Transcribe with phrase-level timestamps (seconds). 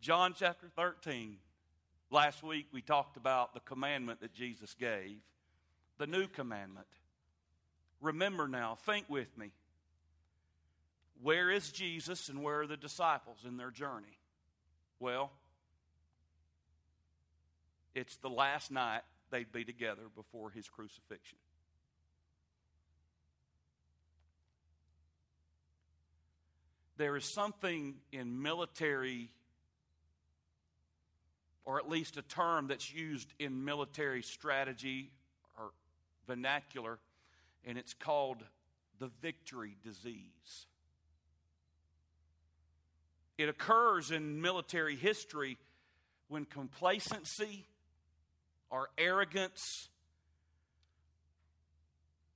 [0.00, 1.38] John chapter 13.
[2.10, 5.16] Last week we talked about the commandment that Jesus gave,
[5.98, 6.86] the new commandment.
[8.00, 9.50] Remember now, think with me.
[11.20, 14.18] Where is Jesus and where are the disciples in their journey?
[15.00, 15.32] Well,
[17.94, 21.38] it's the last night they'd be together before his crucifixion.
[26.98, 29.30] There is something in military,
[31.68, 35.10] or at least a term that's used in military strategy
[35.58, 35.66] or
[36.26, 36.98] vernacular,
[37.62, 38.38] and it's called
[38.98, 40.64] the victory disease.
[43.36, 45.58] It occurs in military history
[46.28, 47.66] when complacency
[48.70, 49.90] or arrogance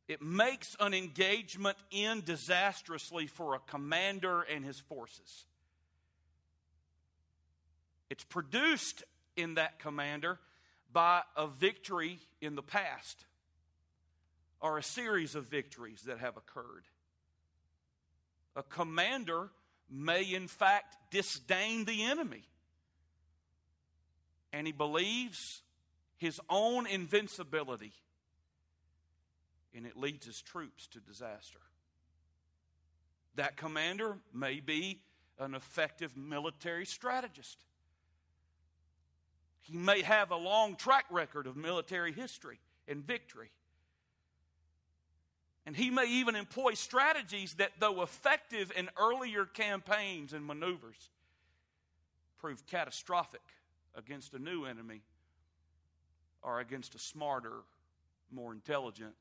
[0.08, 5.46] it makes an engagement end disastrously for a commander and his forces.
[8.10, 9.04] It's produced
[9.36, 10.38] in that commander
[10.92, 13.24] by a victory in the past
[14.60, 16.84] or a series of victories that have occurred.
[18.54, 19.50] A commander
[19.90, 22.44] may, in fact, disdain the enemy.
[24.52, 25.62] And he believes
[26.18, 27.92] his own invincibility,
[29.74, 31.58] and it leads his troops to disaster.
[33.34, 35.00] That commander may be
[35.38, 37.64] an effective military strategist.
[39.62, 43.50] He may have a long track record of military history and victory.
[45.64, 51.10] And he may even employ strategies that, though effective in earlier campaigns and maneuvers,
[52.38, 53.42] prove catastrophic
[53.94, 55.02] against a new enemy
[56.42, 57.60] or against a smarter,
[58.32, 59.14] more intelligent,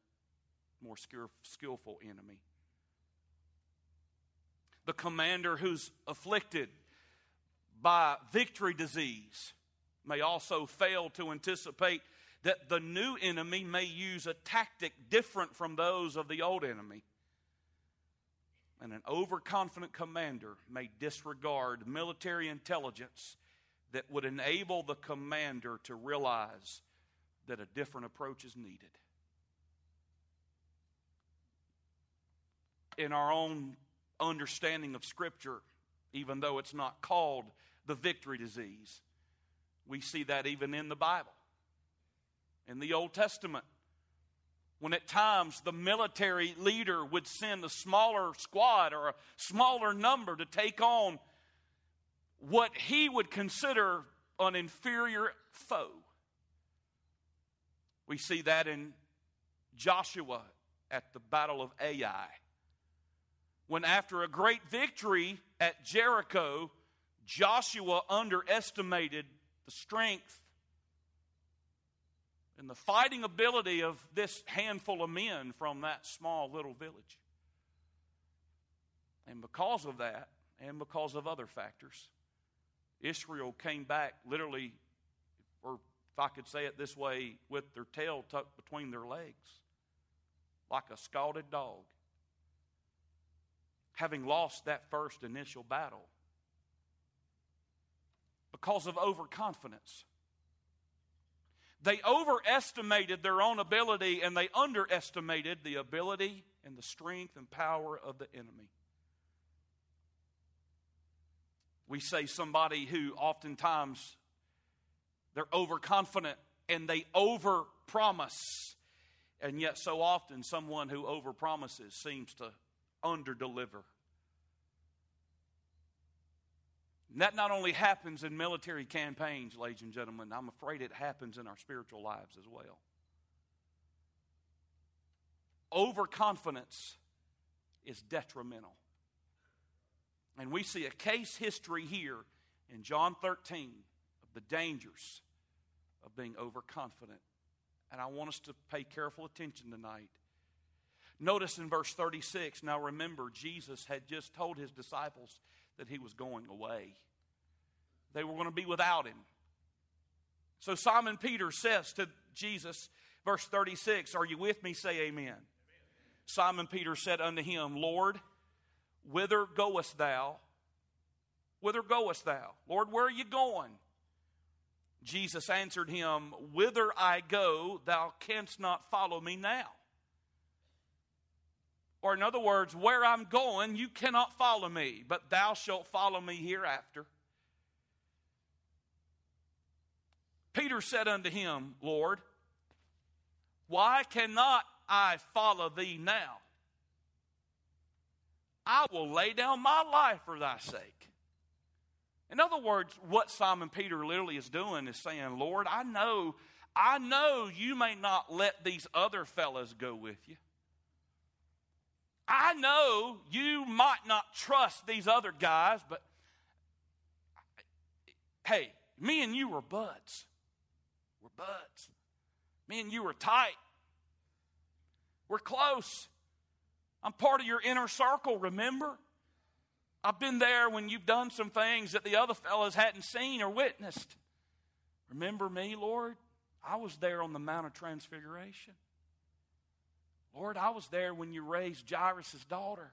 [0.83, 0.95] more
[1.43, 2.39] skillful enemy.
[4.87, 6.69] The commander who's afflicted
[7.79, 9.53] by victory disease
[10.05, 12.01] may also fail to anticipate
[12.43, 17.03] that the new enemy may use a tactic different from those of the old enemy.
[18.81, 23.37] And an overconfident commander may disregard military intelligence
[23.91, 26.81] that would enable the commander to realize
[27.47, 28.89] that a different approach is needed.
[32.97, 33.75] In our own
[34.19, 35.61] understanding of Scripture,
[36.13, 37.45] even though it's not called
[37.85, 39.01] the victory disease,
[39.87, 41.31] we see that even in the Bible
[42.71, 43.65] in the Old Testament.
[44.79, 50.35] When at times the military leader would send a smaller squad or a smaller number
[50.35, 51.19] to take on
[52.39, 54.01] what he would consider
[54.39, 55.91] an inferior foe.
[58.07, 58.93] We see that in
[59.75, 60.41] Joshua
[60.89, 62.27] at the Battle of Ai.
[63.67, 66.71] When, after a great victory at Jericho,
[67.25, 69.25] Joshua underestimated
[69.71, 70.39] the strength
[72.59, 77.19] and the fighting ability of this handful of men from that small little village.
[79.27, 80.27] And because of that,
[80.59, 82.09] and because of other factors,
[82.99, 84.73] Israel came back literally,
[85.63, 89.59] or if I could say it this way, with their tail tucked between their legs,
[90.69, 91.79] like a scalded dog,
[93.93, 96.05] having lost that first initial battle
[98.61, 100.05] because of overconfidence.
[101.83, 107.99] They overestimated their own ability and they underestimated the ability and the strength and power
[107.99, 108.69] of the enemy.
[111.87, 114.15] We say somebody who oftentimes
[115.33, 116.37] they're overconfident
[116.69, 118.75] and they overpromise.
[119.41, 122.51] And yet, so often, someone who overpromises seems to
[123.03, 123.83] underdeliver.
[127.11, 131.37] And that not only happens in military campaigns, ladies and gentlemen, I'm afraid it happens
[131.37, 132.79] in our spiritual lives as well.
[135.73, 136.97] Overconfidence
[137.85, 138.75] is detrimental.
[140.39, 142.17] And we see a case history here
[142.73, 143.71] in John 13
[144.23, 145.21] of the dangers
[146.05, 147.19] of being overconfident.
[147.91, 150.07] And I want us to pay careful attention tonight.
[151.19, 155.39] Notice in verse 36, now remember, Jesus had just told his disciples
[155.77, 156.95] that he was going away.
[158.13, 159.17] They were going to be without him.
[160.59, 162.89] So Simon Peter says to Jesus,
[163.25, 164.73] verse 36, Are you with me?
[164.73, 165.23] Say amen.
[165.23, 165.35] amen.
[166.25, 168.19] Simon Peter said unto him, Lord,
[169.09, 170.37] whither goest thou?
[171.61, 172.51] Whither goest thou?
[172.67, 173.71] Lord, where are you going?
[175.03, 179.67] Jesus answered him, Whither I go, thou canst not follow me now.
[182.01, 186.19] Or, in other words, where I'm going, you cannot follow me, but thou shalt follow
[186.19, 187.05] me hereafter.
[190.53, 192.19] Peter said unto him, Lord,
[193.67, 196.39] why cannot I follow thee now?
[198.65, 201.09] I will lay down my life for thy sake.
[202.31, 206.35] In other words, what Simon Peter literally is doing is saying, Lord, I know,
[206.75, 210.37] I know you may not let these other fellas go with you.
[212.33, 216.01] I know you might not trust these other guys, but
[218.45, 220.25] hey, me and you were buds.
[221.21, 221.89] We're buds.
[222.69, 223.57] Me and you were tight.
[225.27, 226.07] We're close.
[227.03, 228.97] I'm part of your inner circle, remember?
[230.01, 233.49] I've been there when you've done some things that the other fellows hadn't seen or
[233.49, 234.15] witnessed.
[235.09, 236.15] Remember me, Lord?
[236.63, 238.73] I was there on the Mount of Transfiguration.
[240.35, 242.91] Lord, I was there when you raised Jairus' daughter.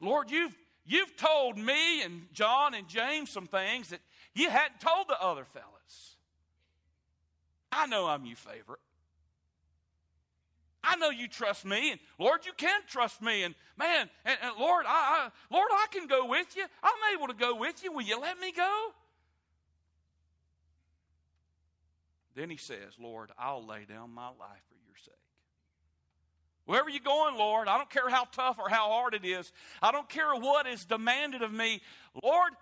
[0.00, 4.00] Lord, you've, you've told me and John and James some things that
[4.34, 6.16] you hadn't told the other fellas.
[7.70, 8.80] I know I'm your favorite.
[10.84, 14.56] I know you trust me, and Lord, you can trust me, and man, and, and
[14.58, 16.64] Lord, I, I, Lord, I can go with you.
[16.82, 17.92] I'm able to go with you.
[17.92, 18.88] Will you let me go?
[22.34, 24.71] Then he says, Lord, I'll lay down my life.
[26.64, 29.52] Wherever you're going, Lord, I don't care how tough or how hard it is.
[29.80, 31.80] I don't care what is demanded of me.
[32.22, 32.52] Lord,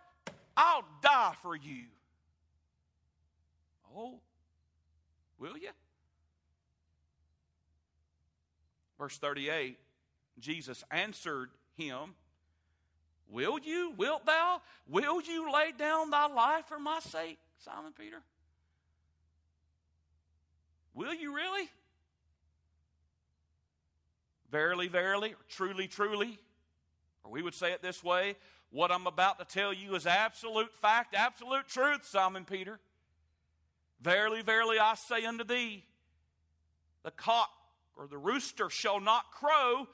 [0.57, 1.85] I'll die for you.
[3.97, 4.21] Oh,
[5.39, 5.71] will you?
[8.99, 9.79] Verse 38
[10.39, 12.15] Jesus answered him,
[13.29, 18.23] Will you, wilt thou, will you lay down thy life for my sake, Simon Peter?
[20.95, 21.69] Will you really?
[24.51, 26.39] Verily, verily, or truly, truly,
[27.25, 28.37] or we would say it this way
[28.71, 32.79] what I'm about to tell you is absolute fact, absolute truth, Simon Peter.
[34.01, 35.85] Verily, verily, I say unto thee,
[37.03, 37.51] the cock
[37.97, 39.89] or the rooster shall not crow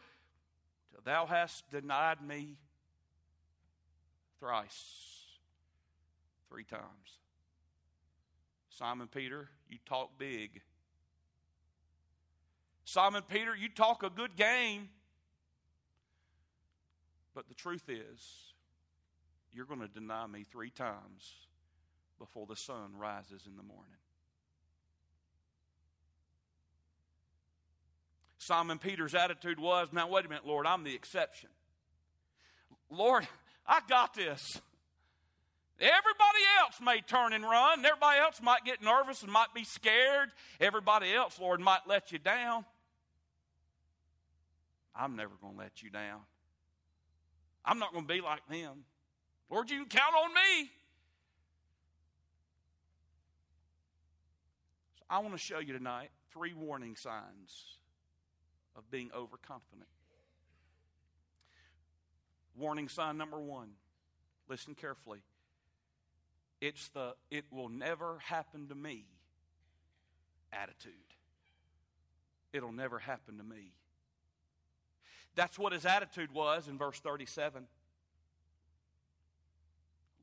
[0.93, 2.59] till thou hast denied me
[4.38, 5.25] thrice,
[6.50, 6.82] three times.
[8.69, 10.61] Simon Peter, you talk big.
[12.87, 14.88] Simon Peter, you talk a good game.
[17.35, 18.55] But the truth is,
[19.53, 21.35] you're going to deny me three times
[22.17, 23.99] before the sun rises in the morning.
[28.38, 31.50] Simon Peter's attitude was, now wait a minute, Lord, I'm the exception.
[32.88, 33.27] Lord,
[33.67, 34.61] I got this.
[35.81, 37.85] Everybody else may turn and run.
[37.85, 40.31] Everybody else might get nervous and might be scared.
[40.61, 42.65] Everybody else, Lord, might let you down.
[44.98, 46.20] I'm never going to let you down.
[47.64, 48.84] I'm not going to be like them.
[49.50, 50.70] Lord, you can count on me.
[54.98, 57.78] So I want to show you tonight three warning signs
[58.76, 59.88] of being overconfident.
[62.56, 63.70] Warning sign number one
[64.49, 65.20] listen carefully.
[66.60, 69.04] It's the it will never happen to me
[70.52, 70.92] attitude.
[72.52, 73.72] It'll never happen to me.
[75.37, 77.67] That's what his attitude was in verse 37.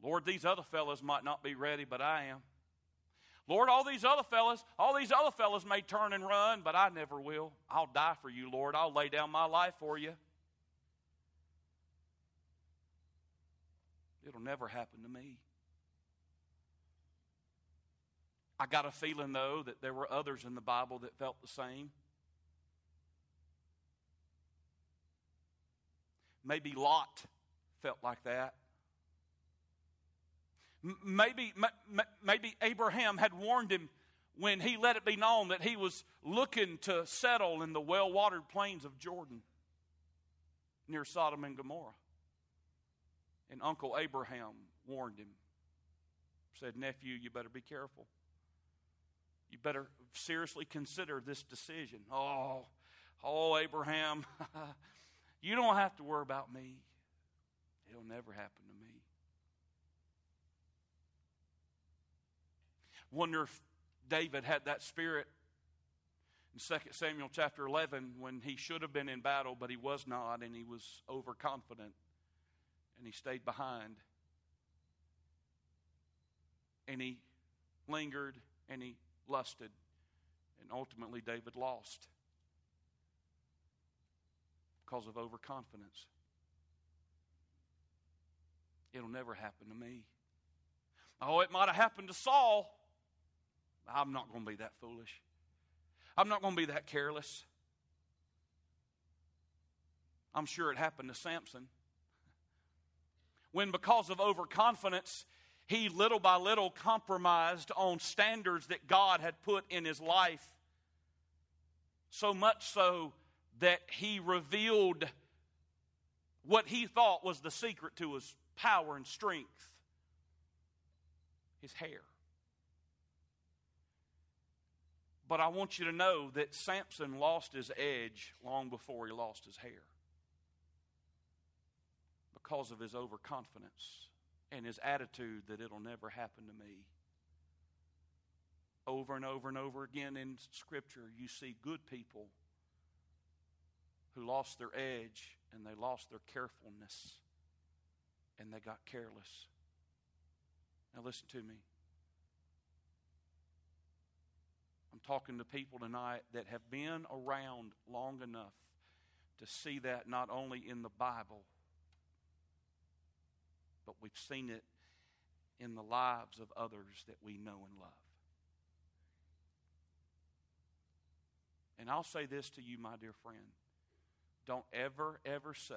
[0.04, 2.40] Lord, these other fellows might not be ready, but I am.
[3.48, 6.90] Lord, all these other fellows, all these other fellows may turn and run, but I
[6.90, 7.52] never will.
[7.70, 8.76] I'll die for you, Lord.
[8.76, 10.14] I'll lay down my life for you.
[14.28, 15.36] It'll never happen to me.
[18.60, 21.48] I got a feeling, though, that there were others in the Bible that felt the
[21.48, 21.92] same.
[26.46, 27.24] Maybe Lot
[27.82, 28.54] felt like that.
[31.06, 31.54] Maybe,
[32.22, 33.90] maybe Abraham had warned him
[34.38, 38.12] when he let it be known that he was looking to settle in the well
[38.12, 39.42] watered plains of Jordan
[40.88, 41.94] near Sodom and Gomorrah.
[43.50, 44.52] And Uncle Abraham
[44.88, 45.28] warned him,
[46.60, 48.08] said, Nephew, you better be careful.
[49.52, 52.00] You better seriously consider this decision.
[52.12, 52.66] Oh,
[53.24, 54.26] oh, Abraham,
[55.44, 56.78] you don't have to worry about me.
[57.90, 59.02] It'll never happen to me.
[63.12, 63.62] Wonder if
[64.10, 65.28] David had that spirit
[66.54, 70.06] in 2 Samuel chapter 11 when he should have been in battle, but he was
[70.08, 71.94] not, and he was overconfident,
[72.98, 73.98] and he stayed behind.
[76.88, 77.20] And he
[77.88, 78.38] lingered
[78.70, 78.96] and he
[79.28, 79.72] lusted,
[80.62, 82.08] and ultimately David lost
[84.94, 86.06] because of overconfidence.
[88.94, 90.04] It'll never happen to me.
[91.20, 92.78] Oh, it might have happened to Saul.
[93.92, 95.22] I'm not going to be that foolish.
[96.16, 97.44] I'm not going to be that careless.
[100.36, 101.68] I'm sure it happened to Samson.
[103.52, 105.26] When, because of overconfidence,
[105.66, 110.48] he little by little compromised on standards that God had put in his life.
[112.12, 113.14] So much so
[113.60, 115.06] that he revealed
[116.46, 119.70] what he thought was the secret to his power and strength
[121.62, 122.02] his hair.
[125.28, 129.46] But I want you to know that Samson lost his edge long before he lost
[129.46, 129.84] his hair
[132.34, 134.10] because of his overconfidence
[134.52, 136.86] and his attitude that it'll never happen to me.
[138.86, 142.28] Over and over and over again in Scripture, you see good people
[144.16, 147.18] who lost their edge and they lost their carefulness
[148.40, 149.48] and they got careless.
[150.96, 151.56] Now, listen to me.
[154.92, 158.54] I'm talking to people tonight that have been around long enough
[159.40, 161.42] to see that not only in the Bible,
[163.86, 164.64] but we've seen it
[165.60, 167.90] in the lives of others that we know and love.
[171.80, 173.40] And I'll say this to you, my dear friend.
[174.46, 175.76] Don't ever, ever say,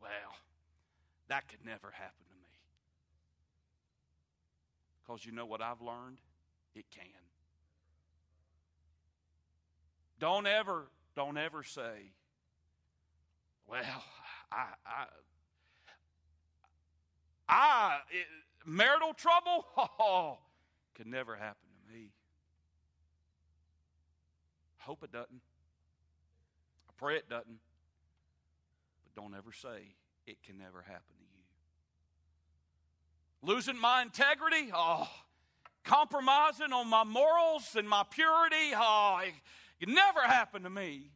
[0.00, 0.36] well,
[1.28, 2.48] that could never happen to me.
[5.02, 6.18] Because you know what I've learned?
[6.74, 7.04] It can.
[10.18, 12.12] Don't ever, don't ever say,
[13.66, 14.04] well,
[14.52, 15.04] I, I,
[17.48, 18.26] I, it,
[18.66, 20.38] marital trouble, oh,
[20.94, 22.10] could never happen to me.
[24.78, 25.40] Hope it doesn't.
[26.92, 27.58] I pray it doesn't.
[29.04, 29.94] But don't ever say
[30.26, 31.24] it can never happen to
[33.44, 33.54] you.
[33.54, 35.08] Losing my integrity, oh,
[35.84, 39.34] compromising on my morals and my purity, oh, it,
[39.80, 41.10] it never happened to me.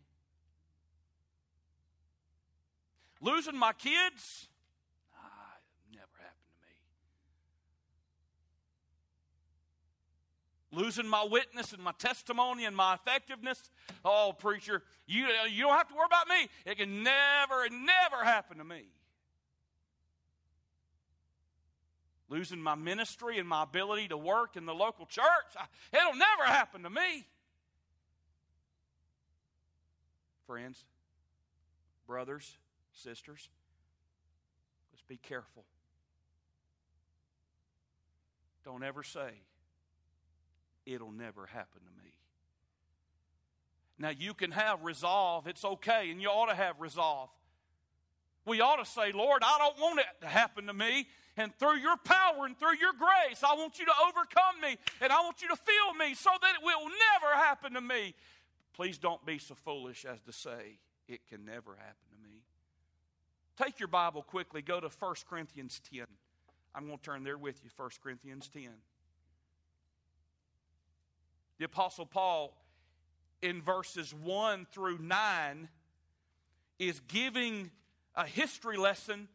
[3.21, 4.49] Losing my kids,
[10.77, 13.71] losing my witness and my testimony and my effectiveness.
[14.05, 16.49] Oh, preacher, you, you don't have to worry about me.
[16.67, 18.83] It can never, never happen to me.
[22.29, 25.25] Losing my ministry and my ability to work in the local church,
[25.93, 27.27] it'll never happen to me.
[30.47, 30.85] Friends,
[32.07, 32.59] brothers,
[32.93, 33.49] sisters,
[34.93, 35.65] let's be careful.
[38.65, 39.31] Don't ever say,
[40.87, 42.13] it'll never happen to me.
[43.99, 45.47] Now, you can have resolve.
[45.47, 47.31] It's okay, and you ought to have resolve.
[48.45, 51.09] We ought to say, Lord, I don't want it to happen to me.
[51.37, 55.13] And through your power and through your grace, I want you to overcome me and
[55.13, 58.15] I want you to fill me so that it will never happen to me.
[58.73, 60.79] Please don't be so foolish as to say,
[61.09, 62.41] it can never happen to me.
[63.63, 66.07] Take your Bible quickly, go to 1 Corinthians 10.
[66.75, 68.69] I'm going to turn there with you, 1 Corinthians 10.
[71.59, 72.55] The Apostle Paul,
[73.41, 75.69] in verses 1 through 9,
[76.79, 77.71] is giving
[78.15, 79.29] a history lesson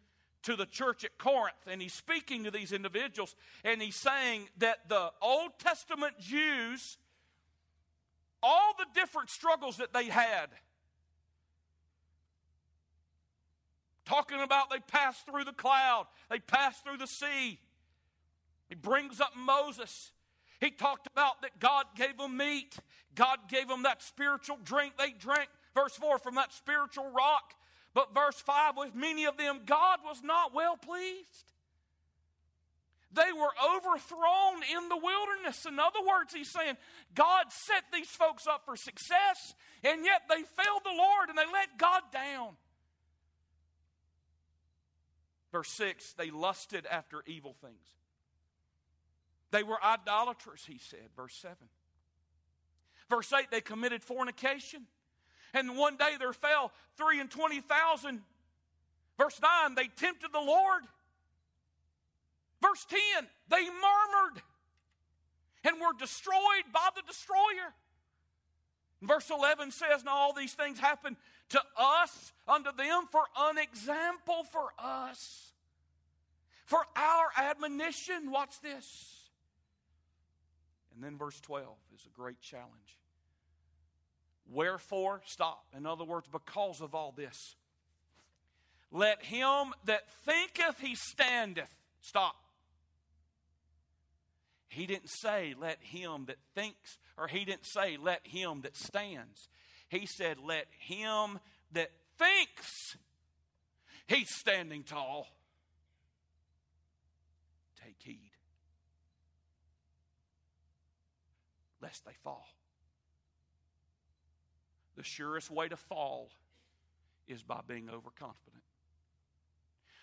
[0.43, 1.55] to the church at Corinth.
[1.67, 6.97] And he's speaking to these individuals, and he's saying that the Old Testament Jews,
[8.43, 10.47] all the different struggles that they had,
[14.05, 17.59] talking about they passed through the cloud, they passed through the sea.
[18.69, 20.11] He brings up Moses
[20.61, 22.77] he talked about that God gave them meat,
[23.15, 24.93] God gave them that spiritual drink.
[24.97, 27.55] They drank, verse 4, from that spiritual rock.
[27.93, 31.51] But verse 5, with many of them, God was not well pleased.
[33.13, 35.65] They were overthrown in the wilderness.
[35.65, 36.77] In other words, he's saying
[37.13, 41.51] God set these folks up for success, and yet they failed the Lord and they
[41.51, 42.51] let God down.
[45.51, 48.00] Verse 6 they lusted after evil things.
[49.51, 51.55] They were idolaters, he said, verse 7.
[53.09, 54.87] Verse 8, they committed fornication.
[55.53, 58.21] And one day there fell three and twenty thousand.
[59.17, 60.83] Verse 9, they tempted the Lord.
[62.61, 64.41] Verse 10, they murmured
[65.65, 67.73] and were destroyed by the destroyer.
[69.01, 71.17] verse 11 says, Now all these things happened
[71.49, 75.51] to us, unto them, for an example for us,
[76.65, 78.31] for our admonition.
[78.31, 79.20] Watch this
[80.93, 82.97] and then verse 12 is a great challenge.
[84.49, 85.65] Wherefore, stop.
[85.75, 87.55] In other words, because of all this,
[88.91, 92.35] let him that thinketh he standeth, stop.
[94.67, 99.49] He didn't say, let him that thinks, or he didn't say, let him that stands.
[99.89, 101.39] He said, let him
[101.73, 102.95] that thinks
[104.07, 105.27] he's standing tall
[107.83, 108.31] take heed,
[111.81, 112.47] lest they fall.
[114.95, 116.29] The surest way to fall
[117.27, 118.63] is by being overconfident.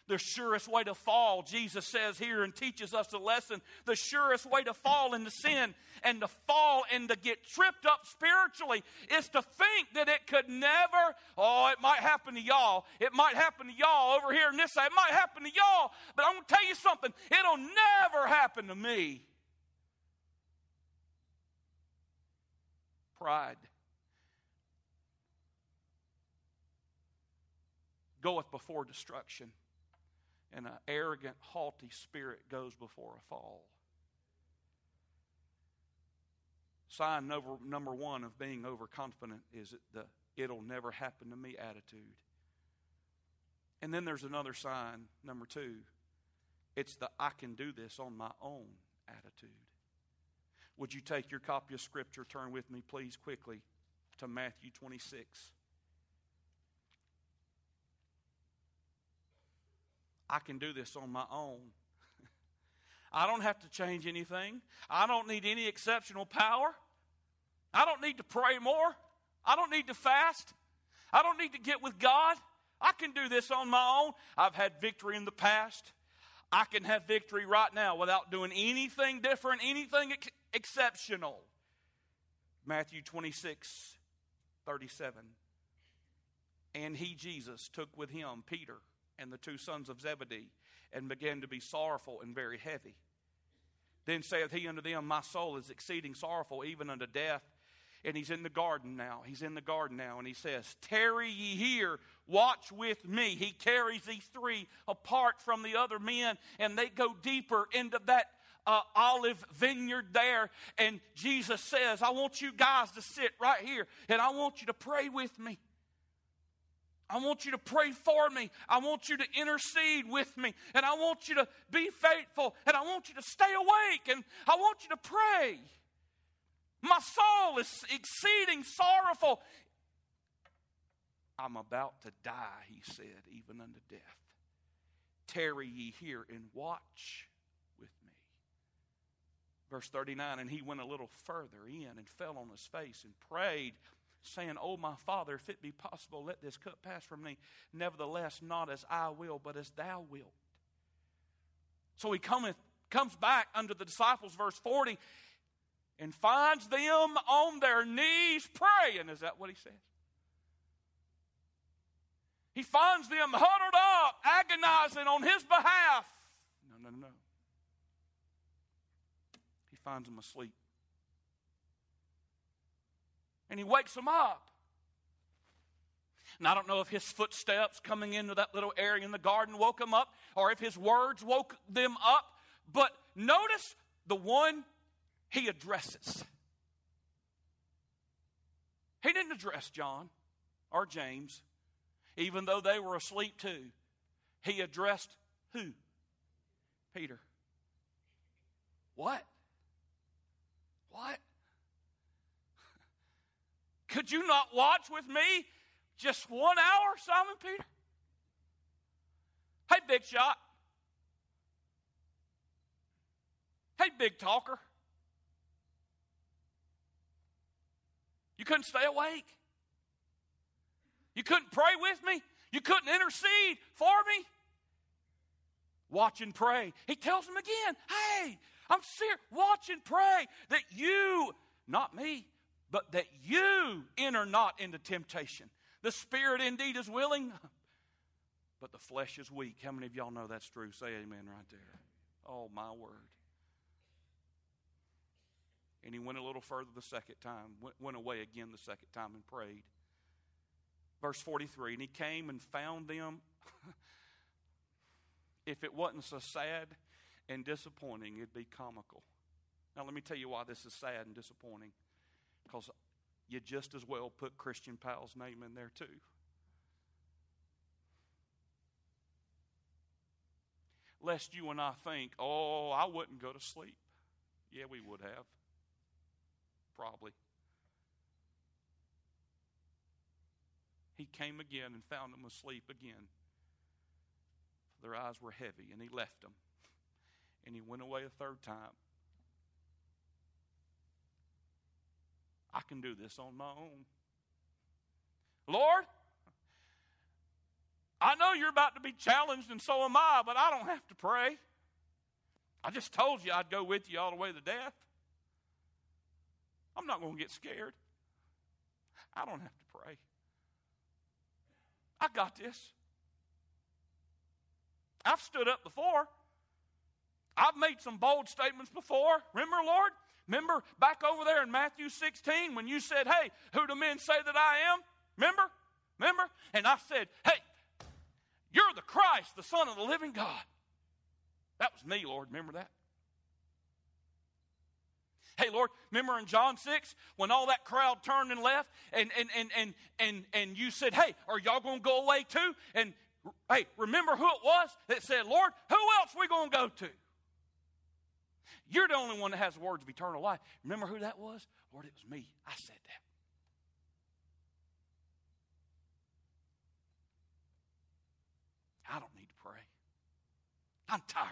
[0.08, 3.60] The surest way to fall, Jesus says here and teaches us a lesson.
[3.84, 8.06] The surest way to fall into sin and to fall and to get tripped up
[8.06, 8.82] spiritually
[9.18, 12.86] is to think that it could never, oh, it might happen to y'all.
[13.00, 14.86] It might happen to y'all over here in this side.
[14.86, 15.90] It might happen to y'all.
[16.16, 17.12] But I'm going to tell you something.
[17.30, 19.27] It'll never happen to me.
[23.18, 23.56] Pride.
[28.22, 29.50] goeth before destruction,
[30.52, 33.64] and an arrogant, haughty spirit goes before a fall.
[36.88, 40.04] Sign number, number one of being overconfident is the
[40.36, 42.14] it'll never happen to me attitude.
[43.82, 45.76] And then there's another sign, number two.
[46.76, 48.66] It's the I can do this on my own
[49.08, 49.50] attitude.
[50.78, 53.60] Would you take your copy of Scripture, turn with me, please, quickly
[54.18, 55.26] to Matthew 26.
[60.30, 61.58] I can do this on my own.
[63.12, 64.60] I don't have to change anything.
[64.88, 66.74] I don't need any exceptional power.
[67.74, 68.94] I don't need to pray more.
[69.44, 70.52] I don't need to fast.
[71.12, 72.36] I don't need to get with God.
[72.80, 74.12] I can do this on my own.
[74.36, 75.92] I've had victory in the past.
[76.52, 80.12] I can have victory right now without doing anything different, anything
[80.52, 81.40] exceptional.
[82.66, 83.96] Matthew 26,
[84.66, 85.22] 37.
[86.74, 88.76] And he, Jesus, took with him Peter
[89.18, 90.50] and the two sons of Zebedee,
[90.92, 92.94] and began to be sorrowful and very heavy.
[94.06, 97.42] Then saith he unto them, My soul is exceeding sorrowful, even unto death.
[98.04, 99.22] And he's in the garden now.
[99.26, 103.34] He's in the garden now, and he says, Tarry ye here, watch with me.
[103.34, 108.30] He carries these three apart from the other men, and they go deeper into that
[108.68, 110.50] uh, olive vineyard there.
[110.76, 114.66] And Jesus says, I want you guys to sit right here, and I want you
[114.66, 115.58] to pray with me.
[117.10, 118.50] I want you to pray for me.
[118.68, 120.54] I want you to intercede with me.
[120.74, 122.54] And I want you to be faithful.
[122.66, 124.14] And I want you to stay awake.
[124.14, 125.58] And I want you to pray.
[126.82, 129.40] My soul is exceeding sorrowful.
[131.38, 134.00] I'm about to die, he said, even unto death.
[135.28, 137.26] Tarry ye here and watch.
[139.70, 143.12] Verse 39 And he went a little further in and fell on his face and
[143.30, 143.74] prayed
[144.22, 147.38] saying, Oh, my Father, if it be possible, let this cup pass from me.
[147.72, 150.32] Nevertheless, not as I will, but as thou wilt.
[151.96, 152.56] So he cometh,
[152.90, 154.98] comes back unto the disciples, verse 40,
[155.98, 156.80] and finds them
[157.28, 159.08] on their knees praying.
[159.08, 159.72] Is that what he says?
[162.52, 166.06] He finds them huddled up, agonizing on his behalf.
[166.68, 167.06] No, no, no.
[169.88, 170.52] Finds them asleep
[173.48, 174.48] and he wakes them up.
[176.38, 179.56] And I don't know if his footsteps coming into that little area in the garden
[179.56, 182.26] woke him up or if his words woke them up.
[182.70, 184.62] But notice the one
[185.30, 186.22] he addresses.
[189.02, 190.10] He didn't address John
[190.70, 191.40] or James,
[192.18, 193.68] even though they were asleep too.
[194.42, 195.16] He addressed
[195.54, 195.72] who?
[196.94, 197.20] Peter.
[198.94, 199.24] What?
[200.90, 201.18] What?
[203.88, 205.46] Could you not watch with me
[205.96, 207.64] just one hour, Simon Peter?
[209.70, 210.36] Hey, big shot.
[213.80, 214.58] Hey, big talker.
[218.36, 219.24] You couldn't stay awake.
[221.14, 222.22] You couldn't pray with me.
[222.52, 224.24] You couldn't intercede for me.
[225.90, 226.72] Watch and pray.
[226.86, 228.38] He tells them again, hey,
[228.70, 229.18] I'm serious.
[229.32, 231.32] Watch and pray that you,
[231.66, 232.26] not me,
[232.70, 235.48] but that you enter not into temptation.
[235.82, 237.32] The spirit indeed is willing,
[238.60, 239.56] but the flesh is weak.
[239.64, 240.70] How many of y'all know that's true?
[240.72, 241.80] Say amen right there.
[242.26, 242.90] Oh, my word.
[245.84, 248.88] And he went a little further the second time, went, went away again the second
[248.92, 249.62] time and prayed.
[251.00, 253.20] Verse 43 And he came and found them.
[255.46, 256.66] if it wasn't so sad
[257.28, 259.02] and disappointing, it'd be comical.
[259.76, 261.70] Now, let me tell you why this is sad and disappointing
[262.42, 262.70] because
[263.28, 265.84] you just as well put Christian Powell's name in there too.
[271.00, 273.76] Lest you and I think, oh, I wouldn't go to sleep.
[274.50, 275.24] Yeah, we would have.
[276.76, 277.12] Probably.
[280.96, 283.06] He came again and found them asleep again.
[284.82, 286.32] Their eyes were heavy, and he left them.
[287.46, 288.74] And he went away a third time.
[292.52, 293.84] I can do this on my own.
[295.46, 295.84] Lord,
[298.00, 300.86] I know you're about to be challenged, and so am I, but I don't have
[300.88, 301.38] to pray.
[302.62, 304.74] I just told you I'd go with you all the way to death.
[306.76, 307.72] I'm not going to get scared.
[309.16, 309.96] I don't have to pray.
[312.00, 312.72] I got this.
[315.04, 316.06] I've stood up before.
[317.38, 319.18] I've made some bold statements before.
[319.32, 319.92] Remember, Lord?
[320.26, 324.14] Remember back over there in Matthew 16 when you said, Hey, who do men say
[324.24, 324.80] that I am?
[325.16, 325.42] Remember?
[325.98, 326.24] Remember?
[326.52, 327.38] And I said, Hey,
[328.52, 330.42] you're the Christ, the Son of the living God.
[331.58, 332.28] That was me, Lord.
[332.30, 332.68] Remember that?
[335.38, 339.28] Hey, Lord, remember in John 6 when all that crowd turned and left and, and,
[339.38, 342.54] and, and, and, and you said, Hey, are y'all going to go away too?
[342.74, 342.92] And
[343.50, 346.88] hey, remember who it was that said, Lord, who else we going to go to?
[348.70, 350.40] You're the only one that has the words of eternal life.
[350.64, 351.46] Remember who that was?
[351.72, 352.28] Lord, it was me.
[352.46, 353.02] I said that.
[358.94, 359.60] I don't need to pray.
[360.88, 361.26] I'm tired.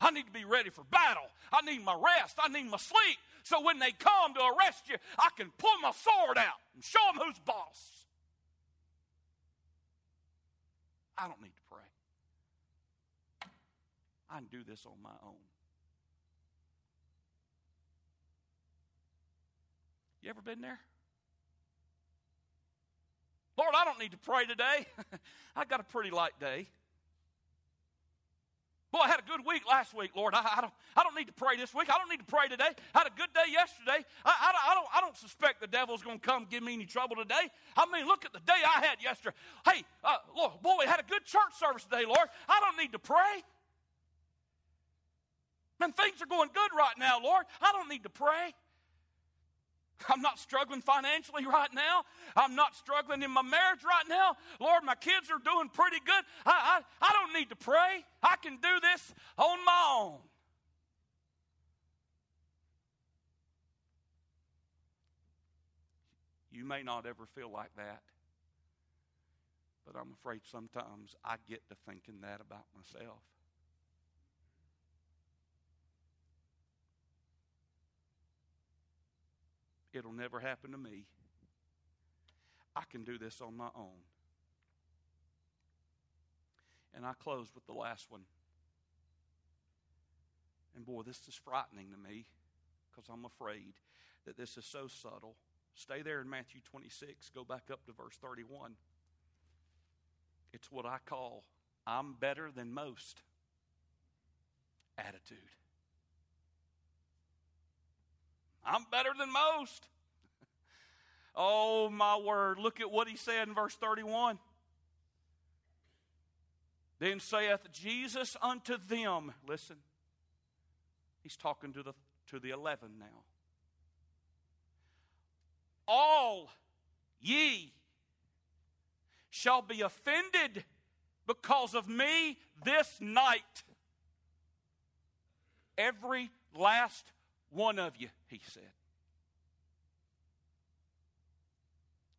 [0.00, 1.26] I need to be ready for battle.
[1.52, 2.36] I need my rest.
[2.38, 3.18] I need my sleep.
[3.44, 6.98] So when they come to arrest you, I can pull my sword out and show
[7.12, 8.06] them who's boss.
[11.16, 11.80] I don't need to pray.
[14.30, 15.34] I can do this on my own.
[20.26, 20.80] You ever been there?
[23.56, 24.84] Lord, I don't need to pray today.
[25.56, 26.66] I got a pretty light day.
[28.90, 30.34] Boy, I had a good week last week, Lord.
[30.34, 31.88] I, I, don't, I don't need to pray this week.
[31.94, 32.70] I don't need to pray today.
[32.92, 34.04] I had a good day yesterday.
[34.24, 36.86] I, I, I don't, I don't suspect the devil's going to come give me any
[36.86, 37.46] trouble today.
[37.76, 39.36] I mean, look at the day I had yesterday.
[39.64, 42.26] Hey, uh, Lord, boy, we had a good church service today, Lord.
[42.48, 43.44] I don't need to pray.
[45.78, 47.44] Man, things are going good right now, Lord.
[47.62, 48.54] I don't need to pray.
[50.08, 52.02] I'm not struggling financially right now.
[52.36, 54.36] I'm not struggling in my marriage right now.
[54.60, 56.24] Lord, my kids are doing pretty good.
[56.44, 58.04] I, I, I don't need to pray.
[58.22, 60.18] I can do this on my own.
[66.50, 68.00] You may not ever feel like that,
[69.86, 73.20] but I'm afraid sometimes I get to thinking that about myself.
[79.96, 81.06] It'll never happen to me.
[82.74, 84.04] I can do this on my own.
[86.94, 88.22] And I close with the last one.
[90.74, 92.26] And boy, this is frightening to me
[92.90, 93.74] because I'm afraid
[94.26, 95.36] that this is so subtle.
[95.74, 98.72] Stay there in Matthew 26, go back up to verse 31.
[100.52, 101.44] It's what I call
[101.86, 103.22] I'm better than most
[104.98, 105.38] attitude.
[108.66, 109.86] I'm better than most.
[111.36, 112.58] oh, my word.
[112.58, 114.38] Look at what he said in verse 31.
[116.98, 119.76] Then saith Jesus unto them, listen,
[121.22, 121.92] he's talking to the,
[122.30, 123.22] to the eleven now.
[125.86, 126.50] All
[127.20, 127.72] ye
[129.30, 130.64] shall be offended
[131.26, 133.62] because of me this night.
[135.76, 137.12] Every last
[137.50, 138.62] one of you, he said.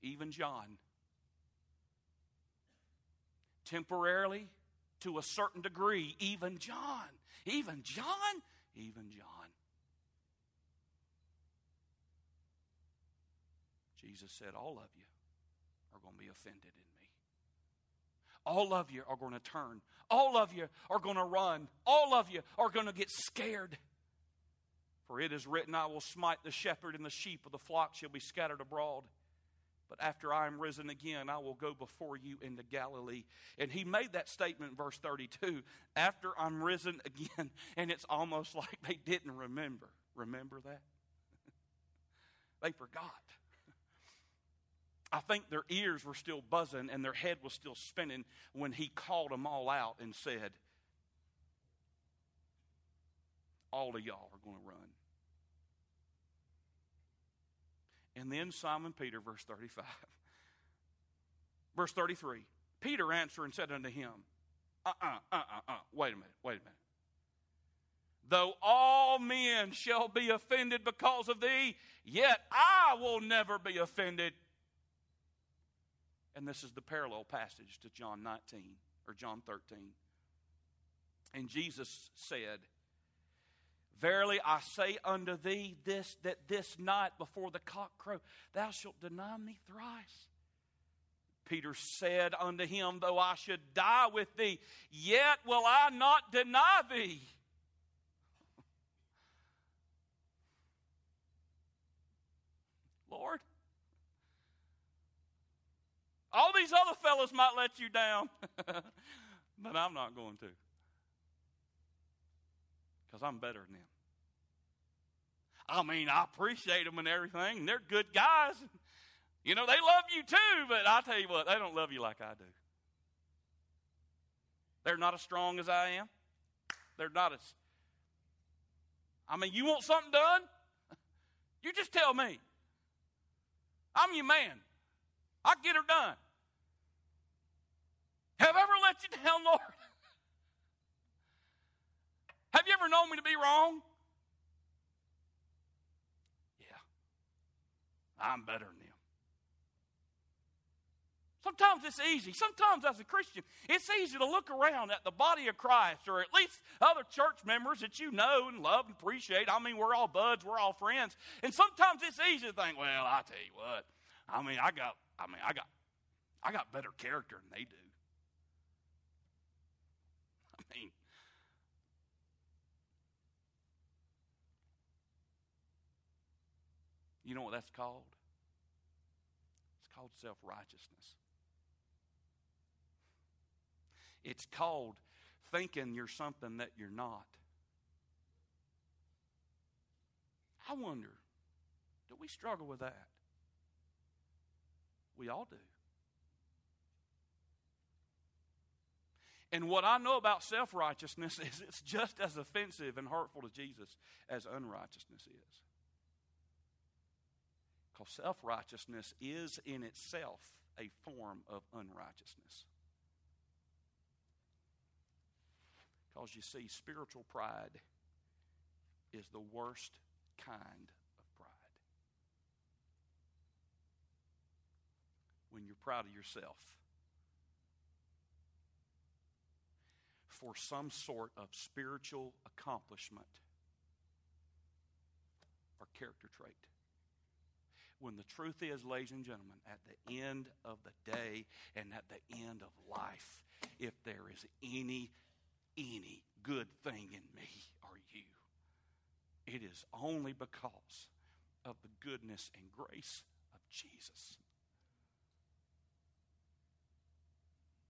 [0.01, 0.77] Even John.
[3.65, 4.47] Temporarily,
[5.01, 7.07] to a certain degree, even John.
[7.45, 8.05] Even John?
[8.75, 9.47] Even John.
[14.01, 15.03] Jesus said, All of you
[15.93, 17.09] are going to be offended in me.
[18.45, 19.81] All of you are going to turn.
[20.09, 21.67] All of you are going to run.
[21.85, 23.77] All of you are going to get scared.
[25.07, 27.95] For it is written, I will smite the shepherd, and the sheep of the flock
[27.95, 29.03] shall be scattered abroad.
[29.89, 33.23] But after I am risen again, I will go before you into Galilee.
[33.57, 35.61] And he made that statement in verse 32
[35.95, 37.51] after I'm risen again.
[37.77, 39.87] And it's almost like they didn't remember.
[40.15, 40.81] Remember that?
[42.61, 43.03] they forgot.
[45.11, 48.91] I think their ears were still buzzing and their head was still spinning when he
[48.93, 50.51] called them all out and said,
[53.71, 54.96] All of y'all are going to run.
[58.19, 59.85] And then Simon Peter, verse 35.
[61.75, 62.41] Verse 33
[62.79, 64.09] Peter answered and said unto him,
[64.85, 66.73] Uh uh-uh, uh, uh, uh, wait a minute, wait a minute.
[68.29, 74.33] Though all men shall be offended because of thee, yet I will never be offended.
[76.35, 78.63] And this is the parallel passage to John 19
[79.07, 79.77] or John 13.
[81.33, 82.59] And Jesus said,
[83.99, 88.19] Verily I say unto thee this that this night before the cock crow
[88.53, 90.27] thou shalt deny me thrice.
[91.45, 94.59] Peter said unto him, Though I should die with thee,
[94.91, 97.21] yet will I not deny thee.
[103.09, 103.39] Lord,
[106.33, 108.29] all these other fellows might let you down,
[108.67, 110.47] but I'm not going to
[113.09, 113.83] because I'm better than them.
[115.69, 117.65] I mean, I appreciate them and everything.
[117.65, 118.55] They're good guys.
[119.43, 122.01] You know, they love you too, but I tell you what, they don't love you
[122.01, 122.45] like I do.
[124.83, 126.07] They're not as strong as I am.
[126.97, 127.39] They're not as.
[129.27, 130.41] I mean, you want something done?
[131.63, 132.39] You just tell me.
[133.93, 134.61] I'm your man.
[135.43, 136.15] I get her done.
[138.39, 139.59] Have I ever let you down, Lord?
[142.57, 143.81] Have you ever known me to be wrong?
[146.59, 146.81] Yeah.
[148.19, 148.87] I'm better than them.
[151.43, 152.33] Sometimes it's easy.
[152.33, 156.19] Sometimes, as a Christian, it's easy to look around at the body of Christ or
[156.19, 159.47] at least other church members that you know and love and appreciate.
[159.47, 161.15] I mean, we're all buds, we're all friends.
[161.43, 163.85] And sometimes it's easy to think, well, I tell you what,
[164.27, 165.67] I mean, I got, I mean, I got,
[166.41, 167.75] I got better character than they do.
[170.59, 170.89] I mean,
[177.27, 178.03] You know what that's called?
[179.81, 181.15] It's called self righteousness.
[184.23, 184.95] It's called
[185.51, 187.25] thinking you're something that you're not.
[190.69, 191.11] I wonder,
[192.09, 193.07] do we struggle with that?
[195.17, 195.57] We all do.
[199.51, 203.49] And what I know about self righteousness is it's just as offensive and hurtful to
[203.49, 203.97] Jesus
[204.29, 205.66] as unrighteousness is.
[207.97, 210.39] Because self righteousness is in itself
[210.79, 212.65] a form of unrighteousness.
[216.13, 217.81] Because you see, spiritual pride
[219.13, 219.91] is the worst
[220.43, 221.47] kind of pride.
[225.49, 226.57] When you're proud of yourself
[230.27, 233.25] for some sort of spiritual accomplishment
[235.79, 236.53] or character trait.
[237.99, 242.03] When the truth is, ladies and gentlemen, at the end of the day and at
[242.09, 243.43] the end of life,
[243.79, 245.09] if there is any,
[245.77, 247.49] any good thing in me
[247.83, 248.21] or you,
[249.47, 251.07] it is only because
[251.65, 254.37] of the goodness and grace of Jesus.